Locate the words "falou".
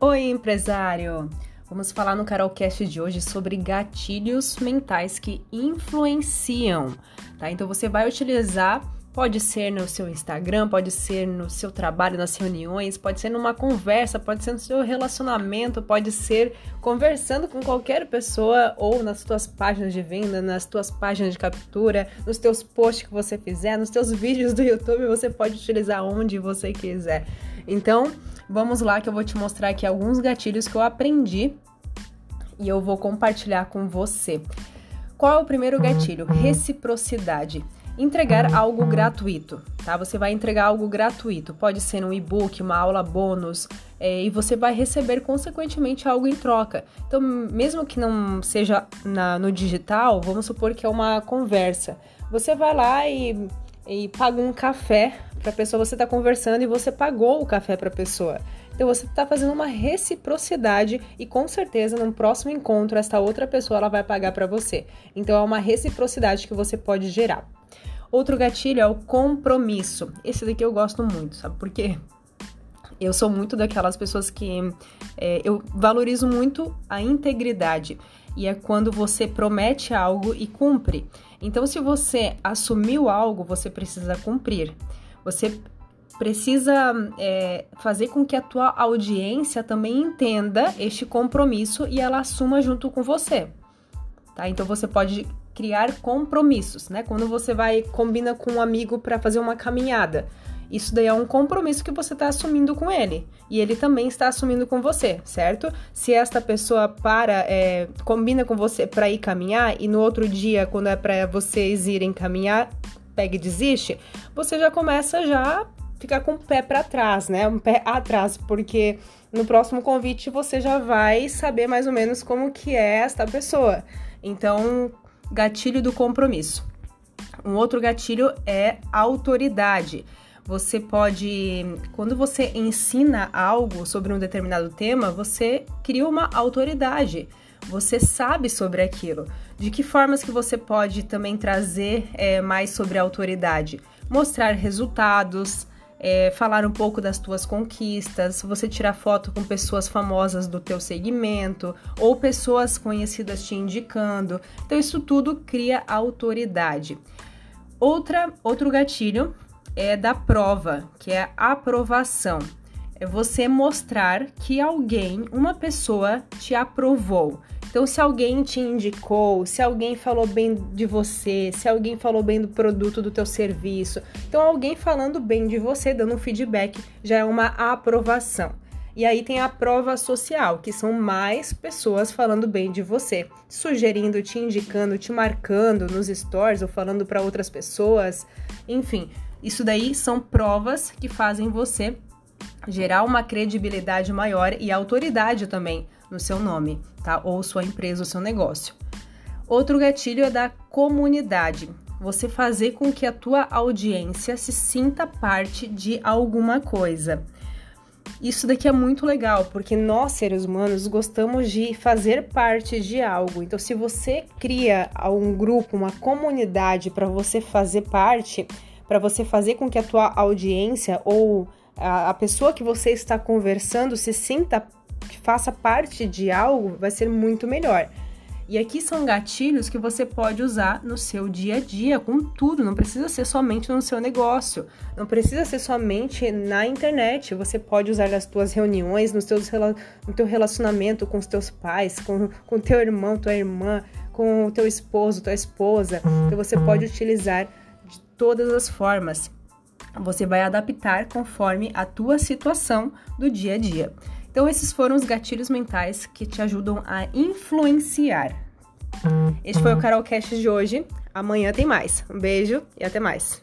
169.94-170.26, 171.98-172.22